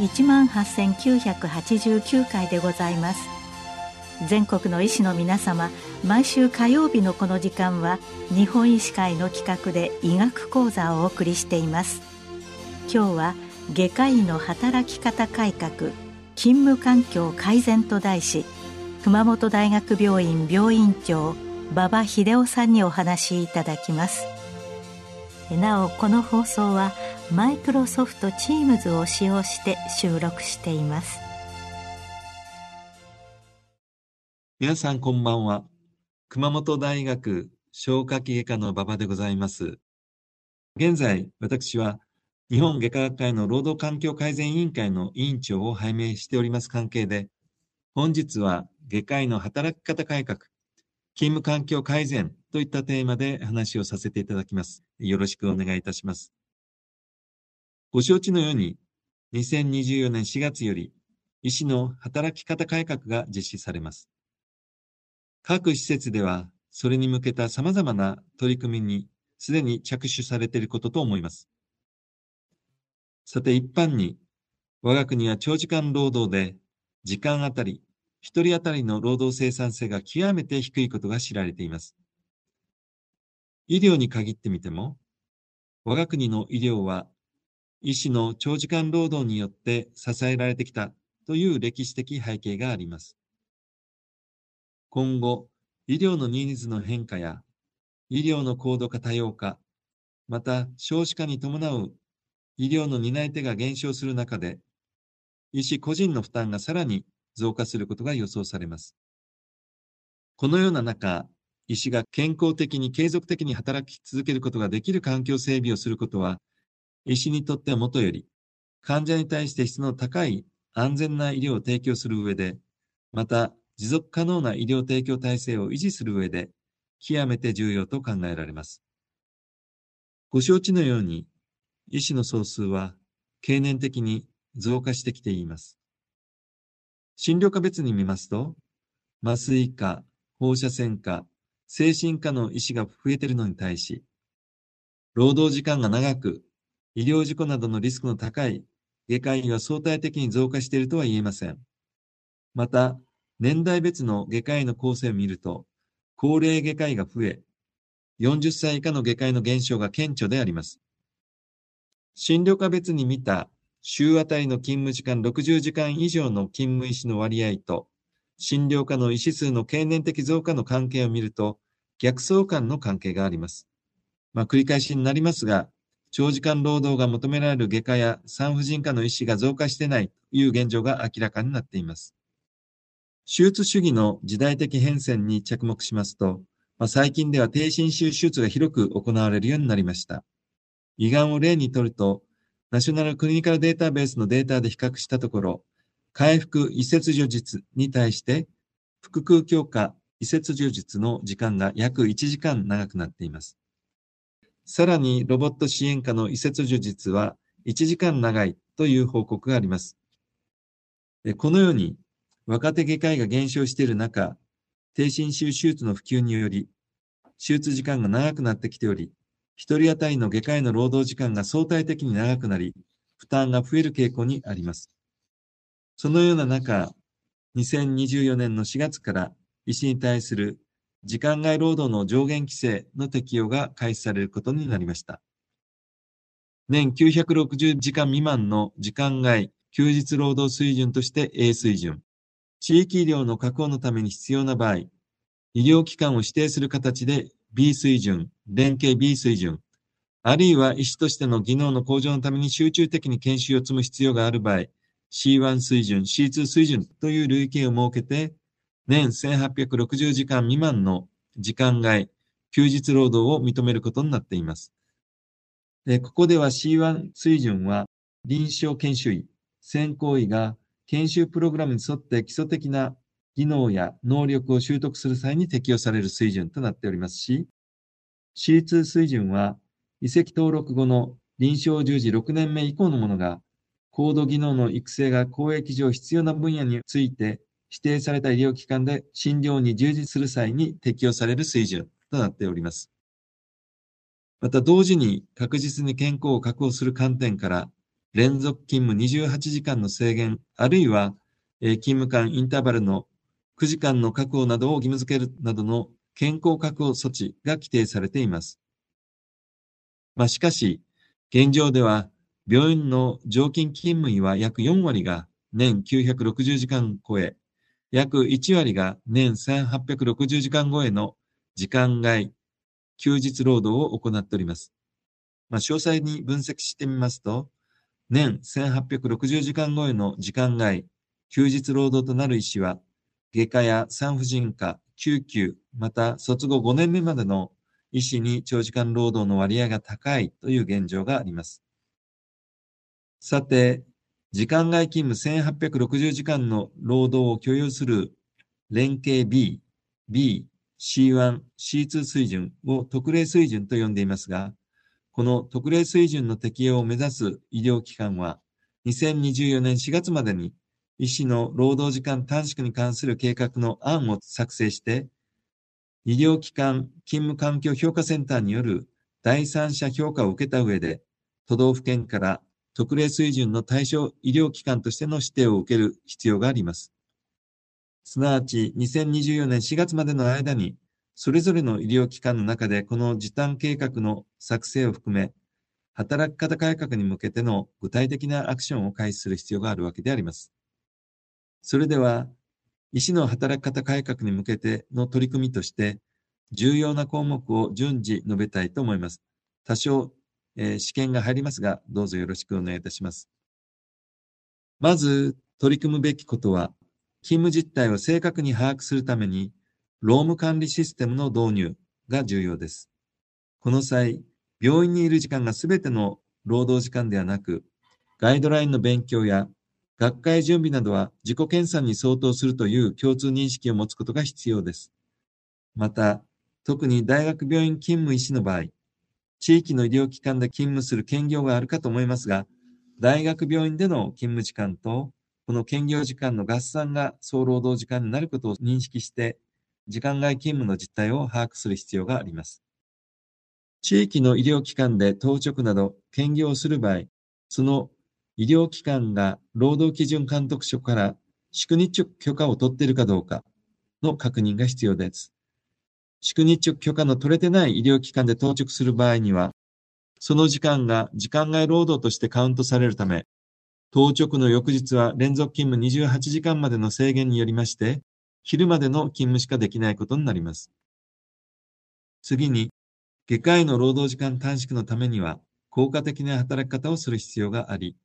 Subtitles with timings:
[0.00, 3.28] 18,989回でございます。
[4.26, 5.70] 全国の医師の皆様
[6.04, 12.02] 毎週火曜日のこの時間は日本医師会の企画で医学講座をお送りしています。
[12.92, 13.34] 今日は
[13.72, 15.92] 外科医の働き方改革
[16.34, 18.44] 勤務環境改善と題し
[19.04, 21.36] 熊本大学病院病院長
[21.70, 24.26] 馬場秀夫さんにお話しいただきます。
[25.50, 26.92] なおこの放送は
[27.32, 31.20] マイクロソフト Teams を使用して収録しています
[34.58, 35.64] 皆さんこんばんは
[36.28, 39.78] 熊本大学消化器外科の馬場でございます
[40.74, 42.00] 現在私は
[42.50, 47.28] 日本外科学会の労働環境改善委員会の委員長を拝命しております関係で
[47.94, 50.40] 本日は外科医の働き方改革
[51.14, 54.82] 勤務環境改善といったテーマで話をさせていただきます。
[54.98, 56.32] よろしくお願いいたします。
[57.92, 58.76] ご承知のように、
[59.32, 60.92] 2024年4月より、
[61.42, 64.08] 医師の働き方改革が実施されます。
[65.42, 71.48] 各施設では、それに向けた様々な取り組みにすでに着手されていることと思います。
[73.24, 74.16] さて、一般に、
[74.82, 76.54] 我が国は長時間労働で、
[77.02, 77.82] 時間あたり、
[78.20, 81.96] 一人当たりの労働生産性が極めて低いことが知られています。
[83.66, 84.96] 医療に限ってみても、
[85.84, 87.08] 我が国の医療は
[87.82, 90.92] 医師の長時間労働によって支えられてきた
[91.26, 93.16] という歴史的背景があります。
[94.90, 95.48] 今後、
[95.86, 97.42] 医療のニーズの変化や、
[98.10, 99.58] 医療の高度化多様化、
[100.28, 101.92] また少子化に伴う
[102.58, 104.58] 医療の担い手が減少する中で、
[105.52, 108.94] 医師個人の負担がさらに増加することが予想されます。
[110.36, 111.26] このような中、
[111.66, 116.38] 医師が健康的に継続的に働き続けることができる環境整備をすることは、
[117.04, 118.26] 医師にとってはもとより、
[118.82, 122.58] 患者に対して質の高い安全な医療を提供する上で、
[123.12, 126.50] また持続可能な医療提供体制を維持する上で、
[127.00, 128.82] 極めて重要と考えられます。
[130.28, 131.26] ご承知のように、
[131.90, 132.94] 医師の総数は
[133.40, 135.78] 経年的に増加してきています。
[137.16, 138.54] 診療科別に見ますと、
[139.24, 140.04] 麻酔科、
[140.38, 141.26] 放射線科、
[141.66, 144.04] 精神科の医師が増えているのに対し、
[145.14, 146.42] 労働時間が長く、
[146.94, 148.64] 医療事故などのリスクの高い
[149.08, 151.58] 外科医は相対的に増加しているとは言えません。
[152.54, 152.98] また、
[153.38, 155.66] 年代別の外科医の構成を見ると、
[156.16, 157.40] 高齢外科医が増え、
[158.18, 160.80] 40歳以下の外科医の減少が顕著であります。
[162.14, 163.48] 診療科別に見た
[163.82, 167.88] 週あたりの勤務時間60時間以上の勤務医師の割合と、
[168.36, 171.58] 診療科の医師数の経年的増加の関係を見ると、
[171.98, 173.66] 逆相関の関係があります。
[174.34, 175.68] まあ、繰り返しになりますが、
[176.12, 182.14] 長時間労働が求められる外科や産婦人科の医師が増加してないという現状が明らかになっています。
[183.26, 186.40] 手術主義の時代的変遷に着目しますと、
[186.78, 190.24] まあ、最近では低侵襲手術が広く行われるようになりました。
[190.96, 192.22] 胃がんを例にとると、
[192.72, 195.64] ナショナルクリニカルデータベースのデータで比較したところ、
[196.12, 198.48] 回復移設除術に対して、
[199.00, 203.59] 腹腔強化移設除術の時間が約1時間長くなっています。
[204.72, 207.36] さらに、ロボット支援下の移設除術は
[207.66, 209.96] 1時間長いという報告があります。
[211.38, 211.96] このように、
[212.46, 214.36] 若手外科医が減少している中、
[214.94, 216.68] 低侵襲手術の普及により、
[217.44, 219.10] 手術時間が長くなってきており、
[219.56, 222.72] 一人当たりの外科医の労働時間が相対的に長くなり、
[223.16, 224.88] 負担が増える傾向にあります。
[225.96, 226.94] そのような中、
[227.56, 229.32] 2024年の4月から
[229.66, 230.60] 医師に対する
[231.04, 235.20] 時間外労働の上限規制の適用が開始されることになりました。
[236.68, 242.02] 年960時間未満の時間外休日労働水準として A 水準、
[242.60, 244.76] 地域医療の確保のために必要な場合、
[245.54, 249.60] 医療機関を指定する形で B 水準、連携 B 水準、
[250.22, 254.66] あるいは医師としての技能の向上のために集中的に研修を積む必要がある場合、
[255.10, 258.34] C1 水準、C2 水準という類型を設けて、
[258.90, 262.10] 年1860時間未満の時間外、
[262.50, 264.72] 休日労働を認めることになっています。
[265.86, 267.86] でここでは C1 水準は、
[268.24, 269.26] 臨床研修医、
[269.60, 270.56] 専攻医が
[270.88, 272.96] 研修プログラムに沿って基礎的な
[273.36, 277.46] 技能や能力を習得する際に適用される水準となっておりますし、
[278.36, 279.56] C2 水準は、
[280.00, 283.40] 移籍登録後の臨床従事6年目以降のものが、
[283.92, 287.40] 高度技能の育成が公益上必要な分野について
[287.70, 292.90] 指定された医療機関で診療に従事する際に適用される水準となっております。
[294.40, 297.70] また同時に確実に健康を確保する観点から、
[298.14, 301.14] 連続勤務28時間の制限、あるいは、
[301.60, 303.06] 勤務間インターバルの
[303.58, 308.58] 9時間の確保などを義務付けるなどの健康確保措置が規定されています。
[310.16, 310.80] まあ、しかし、
[311.32, 312.08] 現状では、
[312.48, 317.36] 病院の常勤勤務医は約4割が年960時間超え、
[317.92, 321.16] 約1割が年1860時間超えの
[321.56, 322.32] 時間外、
[322.98, 324.72] 休日労働を行っております。
[325.50, 327.48] まあ、詳細に分析してみますと、
[328.10, 330.86] 年1860時間超えの時間外、
[331.30, 332.80] 休日労働となる医師は、
[333.34, 337.52] 外科や産婦人科、救急、また卒後5年目までの
[337.92, 341.62] 医師に長時間労働の割合が高いという現状があります。
[343.20, 343.82] さて、
[344.32, 348.12] 時間外勤務1860時間の労働を許容する
[348.70, 349.60] 連携 B、
[350.08, 350.46] B、
[350.78, 354.54] C1、C2 水準を特例水準と呼んでいますが、
[355.10, 358.38] この特例水準の適用を目指す医療機関は、
[358.86, 360.52] 2024年4月までに
[360.98, 365.08] 医師の労働時間短縮に関する計画の案を作成して、
[366.04, 368.88] 医療機関勤務環境評価センターによる
[369.24, 371.02] 第三者評価を受けた上で、
[371.48, 372.40] 都道府県から
[372.80, 376.94] 特例水準の対象医療機関としての指定を受ける必要があります。
[378.04, 380.76] すなわち、2024年4月までの間に、
[381.14, 385.34] それぞれの医療機関の中でこの時短計画の作成を含め、
[385.92, 390.50] 働き方改革に向けての具体的なアクションを開始する必要があるわけであります。
[391.60, 392.28] それでは、
[392.94, 395.98] 医師の働き方改革に向けての取り組みとして、
[396.50, 399.20] 重要な項目を順次述べたいと思います。
[399.66, 400.14] 多少、
[400.62, 403.30] えー、試験が入りますが、どうぞよろしくお願いいたします。
[404.78, 406.74] まず、取り組むべきことは、
[407.22, 409.52] 勤務実態を正確に把握するために、
[410.02, 411.76] 労務管理システムの導入
[412.10, 412.90] が重要です。
[413.60, 414.20] この際、
[414.60, 417.64] 病院にいる時間がすべての労働時間ではなく、
[418.18, 419.48] ガイドラインの勉強や
[419.98, 424.92] 学会準備などは自己検査に相当するという共通認識を持つことが必要です。
[425.74, 426.22] また、
[426.64, 428.64] 特に大学病院勤務医師の場合、
[429.40, 432.46] 地域の医療機関で勤務する兼業があるかと思いますが、
[433.00, 435.10] 大学病院での勤務時間と、
[435.46, 439.38] この兼業時間の合算が総労働時間になることを認識して、
[439.88, 442.62] 時間外勤務の実態を把握する必要があります。
[443.80, 447.04] 地域の医療機関で当直など兼業をする場合、
[447.48, 447.90] その
[448.36, 451.16] 医療機関が労働基準監督署から
[451.50, 453.42] 宿日許可を取っているかどうか
[454.02, 455.32] の確認が必要です。
[456.20, 459.52] 宿日直許可の取れてない医療機関で当直する場合には、
[460.18, 463.26] その時間が時間外労働としてカウントされるため、
[463.90, 468.02] 当直の翌日は連続勤務28時間までの制限によりまして、
[468.42, 470.70] 昼までの勤務しかできないことになります。
[472.22, 472.70] 次に、
[473.28, 475.40] 外科医の労働時間短縮のためには、
[475.70, 477.96] 効果的な働き方をする必要があり、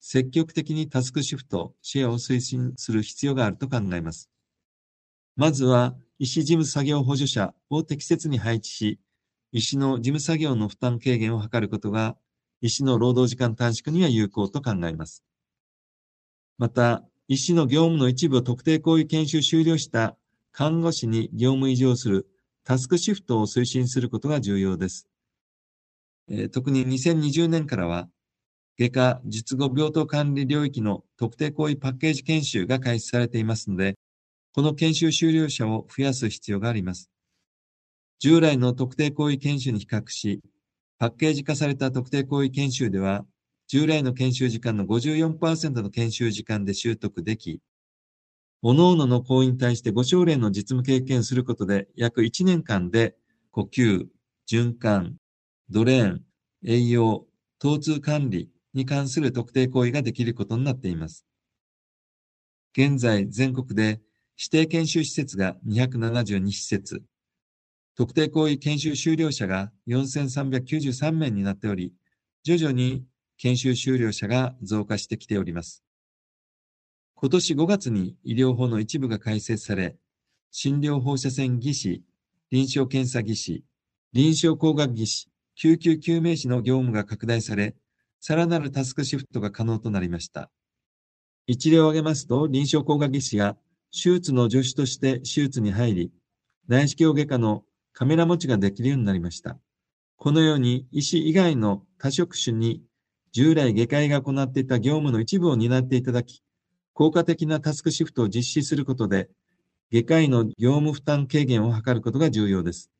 [0.00, 4.28] 積極的にタスクシフト、シェアを推進する必要があると考えます。
[5.36, 9.00] まずは、医師事務作業補助者を適切に配置し、
[9.50, 12.16] 医師の事務作業の負担軽減を図ることが、
[12.60, 15.24] 医師の労働時間短縮には有効と考えます。
[16.58, 20.16] また、医師の業務の一部を特定行為研修終了した
[20.52, 22.28] 看護師に業務移譲する
[22.62, 25.08] タスクシフトを推進することが重要です。
[26.28, 28.08] えー、特に2020年からは、
[28.78, 33.96] 外科術後病棟管理領域の特定行為パッケージ研修が開始されていますので、
[34.54, 37.10] この研修終了者を増やす必要があります。
[38.18, 40.40] 従来の特定行為研修に比較し、
[40.98, 43.24] パッケージ化された特定行為研修では、
[43.66, 47.60] 従来の研修時間の54%の研修時間で習得でき、
[48.62, 53.16] 各々の行為に対して5症例の実務経験することで、約1年間で
[53.50, 54.06] 呼吸、
[54.48, 55.16] 循環、
[55.70, 56.22] ドレーン、
[56.64, 57.26] 栄養、
[57.58, 61.26] 疼痛管理、に関する特定行為ができることになっています。
[62.76, 64.00] 現在、全国で
[64.42, 67.04] 指定研修施設が272施設、
[67.94, 71.92] 特定行為研修終了者が4393名になっており、
[72.42, 73.04] 徐々に
[73.36, 75.84] 研修終了者が増加してきております。
[77.14, 79.96] 今年5月に医療法の一部が改正され、
[80.50, 82.02] 診療放射線技師、
[82.50, 83.64] 臨床検査技師、
[84.12, 87.76] 臨床工学技師、救急救命士の業務が拡大され、
[88.18, 90.50] さらなるタスクシフトが可能となりました。
[91.46, 93.56] 一例を挙げますと、臨床工学技師が
[93.92, 96.12] 手術の助手として手術に入り、
[96.66, 99.58] 内視鏡外科のカメラ持ちができるようになりました。
[100.16, 102.82] このように医師以外の多職種に
[103.32, 106.42] 従来外科医が行っていた業務の一部を担っていただき、
[106.94, 109.28] 効果的なタスクシフトを実施することで、
[109.90, 112.90] 外科医の業務負担軽減を図ることが重要です。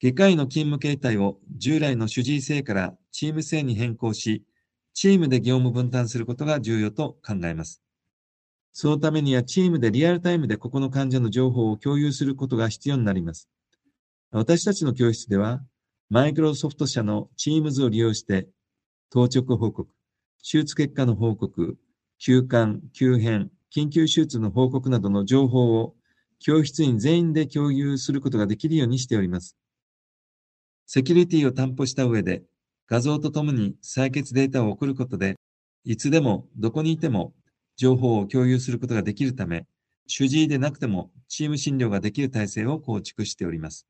[0.00, 4.44] 外科医の勤務形態を従来の主治医制からチーム制に変更し、
[4.94, 7.82] チームで業務分担することが重要と考えます。
[8.72, 13.48] そのためにはチームでリアルタイムで個々の患者の情報を共有することが必要になります。
[14.30, 15.60] 私たちの教室では、
[16.10, 18.48] マイクロソフト社の Teams を利用して、
[19.10, 19.90] 当直報告、
[20.42, 21.78] 手術結果の報告、
[22.18, 25.94] 休館、急変、緊急手術の報告などの情報を
[26.40, 29.56] 教室員全員で共有することができるようにしております。
[30.86, 32.42] セキュリティを担保した上で、
[32.86, 35.36] 画像とともに採血データを送ることで、
[35.84, 37.34] いつでもどこにいても
[37.78, 39.66] 情報を共有することができるため、
[40.08, 43.86] 主治医でなくてもチーム診療ができる体制を構築しております。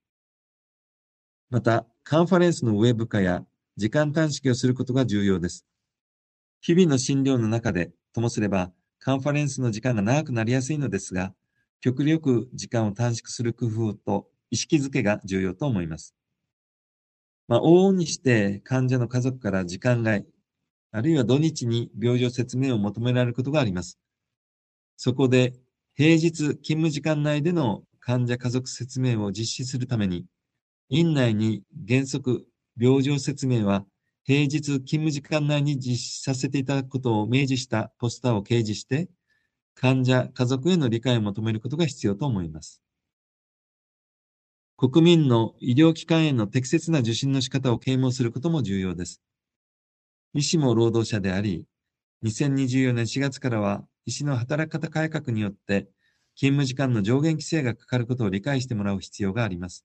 [1.48, 5.64] また、カンファレンスのウェブ化や時間短縮をすることが重要です。
[6.60, 11.32] 日々の診療の中で、ともすれば、カンファレンスの時間が長くなりやすいのですが、
[11.80, 16.14] 極力時間を短縮する工夫と意識づけが重要と思います。
[17.46, 20.26] まあ、往々にして患者の家族から時間外、
[20.90, 23.98] あるいは土日に病状説明を求められることがあります。
[24.96, 25.54] そこで、
[25.94, 30.26] 平日勤務時間内での患者家族説明を実施するために、
[30.88, 32.46] 院内に原則、
[32.78, 33.84] 病状説明は
[34.24, 39.08] 平日勤務時間内に実施させていただくことを明示したポスターを掲示して、
[39.74, 42.82] 患者、家族への理解を求めることが必要と思います。
[44.76, 49.22] 国民の医療機関への適切な受診の仕方を啓蒙することも重要です。
[50.34, 51.66] 医師も労働者であり、
[52.22, 55.88] 2024年4月からは医師の働き方改革によって
[56.34, 59.84] 勤務時間の上限規制がかかることを理解してもらう必要があります。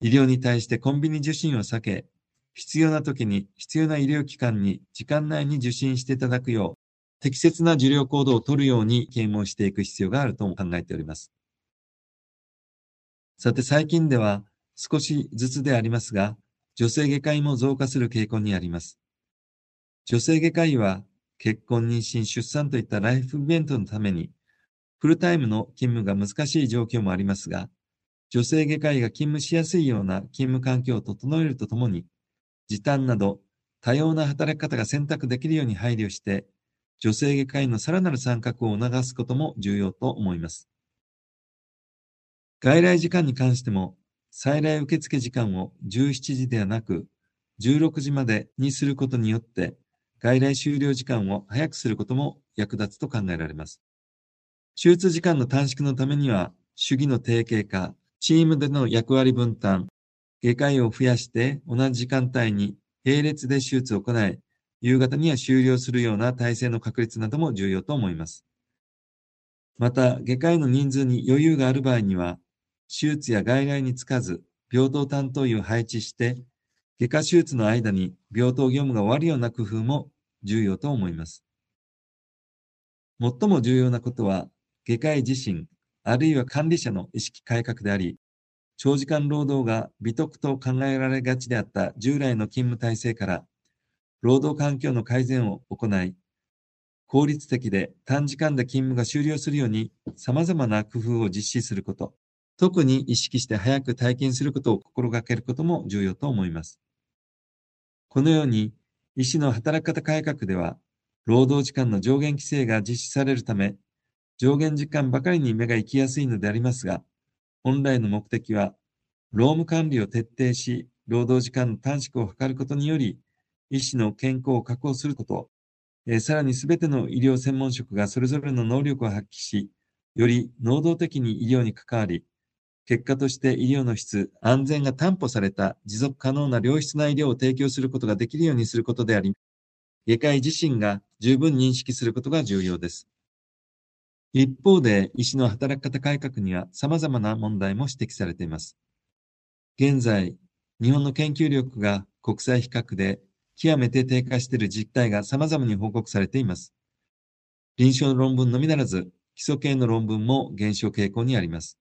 [0.00, 2.06] 医療に対してコンビニ受診を避け、
[2.54, 11.32] 必要な時に必要な医療機関に時間内に受診していただくよう、適切な受領行動を取るように啓蒙していく必要があるとも考えております。
[13.38, 14.44] さて最近では
[14.76, 16.36] 少しずつでありますが、
[16.78, 19.00] 女性外科医も増加する傾向にあります。
[20.04, 21.02] 女性外科医は
[21.38, 24.30] 結婚、妊娠、出産といったライフイベントのために
[25.00, 27.68] フルタイムの勤務が難しい状況もありますが、
[28.30, 32.04] 女性外科医が勤務しやすいような勤務環境を整えるとともに、
[32.68, 33.40] 時短など
[33.80, 36.46] 多様な働き方が選択できるように配慮して、
[37.00, 40.68] 女性外科医のさらなる参画を促すことも重要と思います。
[42.60, 43.97] 外来時間に関しても、
[44.30, 47.06] 再来受付時間を17時ではなく、
[47.60, 49.76] 16時までにすることによって、
[50.20, 53.80] 外来終了時間を早くすることも役立つと考えられます。
[54.80, 59.88] 手術時間の短縮のためには、主義の定型化、チームでの役割分担、
[60.42, 64.38] 外科医を増やして同じ時間帯に並列で手術を行い、
[64.80, 68.44] 夕方には終了するような体制の確立なども重要と思います。
[69.78, 72.38] また、外科医の人数に余裕がある場合には、
[72.88, 74.42] 手術や外来につかず、
[74.72, 76.42] 病棟担当医を配置して、
[76.98, 80.08] 外科手術の間に病棟業務が終わるような工夫も
[80.42, 81.44] 重要と思います。
[83.20, 84.48] 最も重要なことは、
[84.86, 85.66] 外科医自身、
[86.02, 88.16] あるいは管理者の意識改革であり、
[88.78, 93.44] 長時間労働が美徳と考えられがちであった従来の勤務体制から、
[94.22, 96.14] 労働環境の改善を行い、
[97.06, 102.14] 効率的で短時間で勤務が終了するように様々な工夫を実施すること、
[102.58, 106.80] 特に意識して早く体験することを心がけることも重要と思います。
[108.08, 108.72] このように、
[109.14, 110.76] 医師の働き方改革では、
[111.24, 113.76] 労働時間の上限規制が実施されるため、
[114.38, 117.04] 上限時間ばかりに目が行きやすいのでありますが、
[117.62, 118.74] 本来の目的は、
[119.30, 123.18] 労務管理を徹底し、労働時間の短縮を図ることにより、
[123.70, 125.48] 医師の健康を確保すること、
[126.06, 129.70] えさらにすべての医療専門職がそれぞれの能力を発揮し、
[130.16, 132.24] より能動的に医療に関わり、
[132.88, 139.34] 結果として医療の質、安全が担保された持続可能な良質な医療を提供することができるようにすることであり、
[140.06, 143.06] 外科医自身が十分認識することが重要です。
[144.32, 148.78] 一方で、医師の働き方改革には様々な問題も指摘されています。
[149.78, 150.34] 現在、
[150.80, 153.20] 日本の研究力が国際比較で
[153.54, 156.72] 極めて低下している実態が様々に報告されています。
[157.76, 161.78] 臨床論文のみならず、基礎系の論文も減少傾向にあります。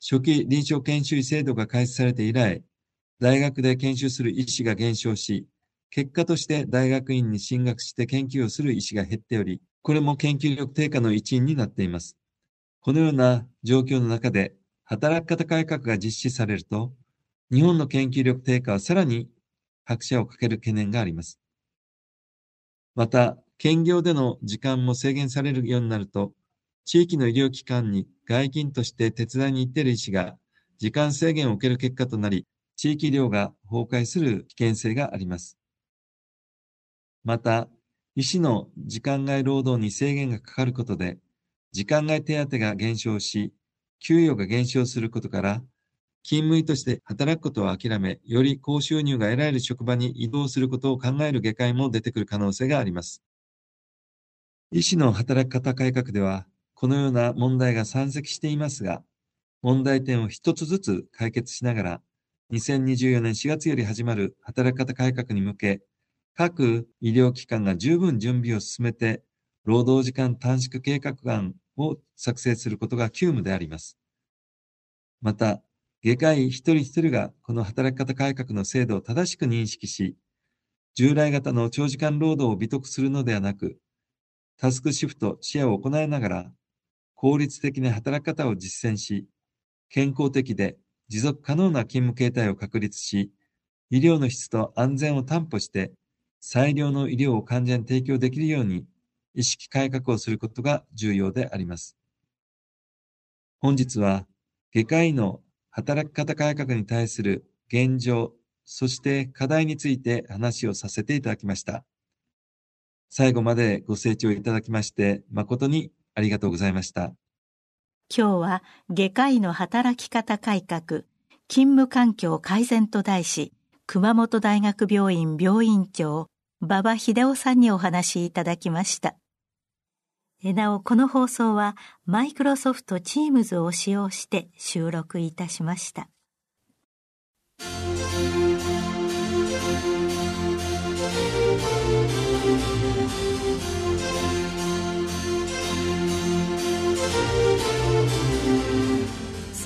[0.00, 2.62] 初期臨床研修医制度が開始されて以来、
[3.20, 5.46] 大学で研修する医師が減少し、
[5.90, 12.16] 結果として大学院に進学して研究をする医師が減っており、これも研究力低下の一因になっています。
[12.80, 16.94] このような状況の中で、働き方改革が実施されると、
[17.50, 19.28] 日本の研究力低下はさらに
[19.84, 21.40] 拍車をかける懸念があります。
[22.94, 26.32] また、兼業での時間も制限されるようになると、
[26.90, 30.38] 地域の医療機関に外勤として手伝いに行っている医師が
[30.78, 35.58] 時間制限を受ける結果となり、地域医療が崩壊する危険性があります。
[37.24, 37.68] また、
[38.14, 41.18] 医師の時間外労働に制限がかかることで、
[41.72, 43.52] 時間外手当が減少し、
[44.00, 45.62] 給与が減少することから、
[46.22, 53.22] 勤務医として働くことを諦め、より高収入が得られる職場に移動することを考える外科医も出てくる可能性があります。
[54.72, 56.46] 医師の働き方改革では、
[56.80, 59.02] このような問題が山積していますが、
[59.62, 62.02] 問題点を一つずつ解決しながら、
[62.52, 65.80] 2024年4月より始まる働き方改革に向け、
[66.36, 69.24] 各医療機関が十分準備を進めて、
[69.64, 73.98] 労働時間短縮計画案を作成することが急務であります。
[75.20, 75.60] また、
[76.04, 80.16] 外科医一人一人がこの働き方改革の制度を正しく認識し、
[80.94, 83.80] 従来型の長時間労働を美徳するのではなく、
[84.58, 86.52] タスクシフト、シェアを行いながら、
[87.20, 89.26] 効率的な働き方を実践し、
[89.88, 90.76] 健康的で
[91.08, 93.32] 持続可能な勤務形態を確立し、
[93.90, 95.90] 医療の質と安全を担保して、
[96.38, 98.84] 最良の医療を患者に提供できるように、
[99.34, 101.96] 意識改革をすることが重要であります。
[103.58, 104.28] 本日は、
[104.72, 108.32] 外科医の働き方改革に対する現状、
[108.64, 111.84] そして課題について話をさせていただきました。
[113.10, 117.12] 最後までご清聴いただきまして誠にありがとうございました。
[118.14, 121.02] 今日は外科医の働き方改革、
[121.46, 123.52] 勤務環境改善と題し、
[123.86, 126.26] 熊本大学病院病院長、
[126.60, 129.14] 馬場秀夫さんにお話しいただきました。
[130.42, 136.08] なお、この放送はマイクロソフト Teams を使用して収録いたしました。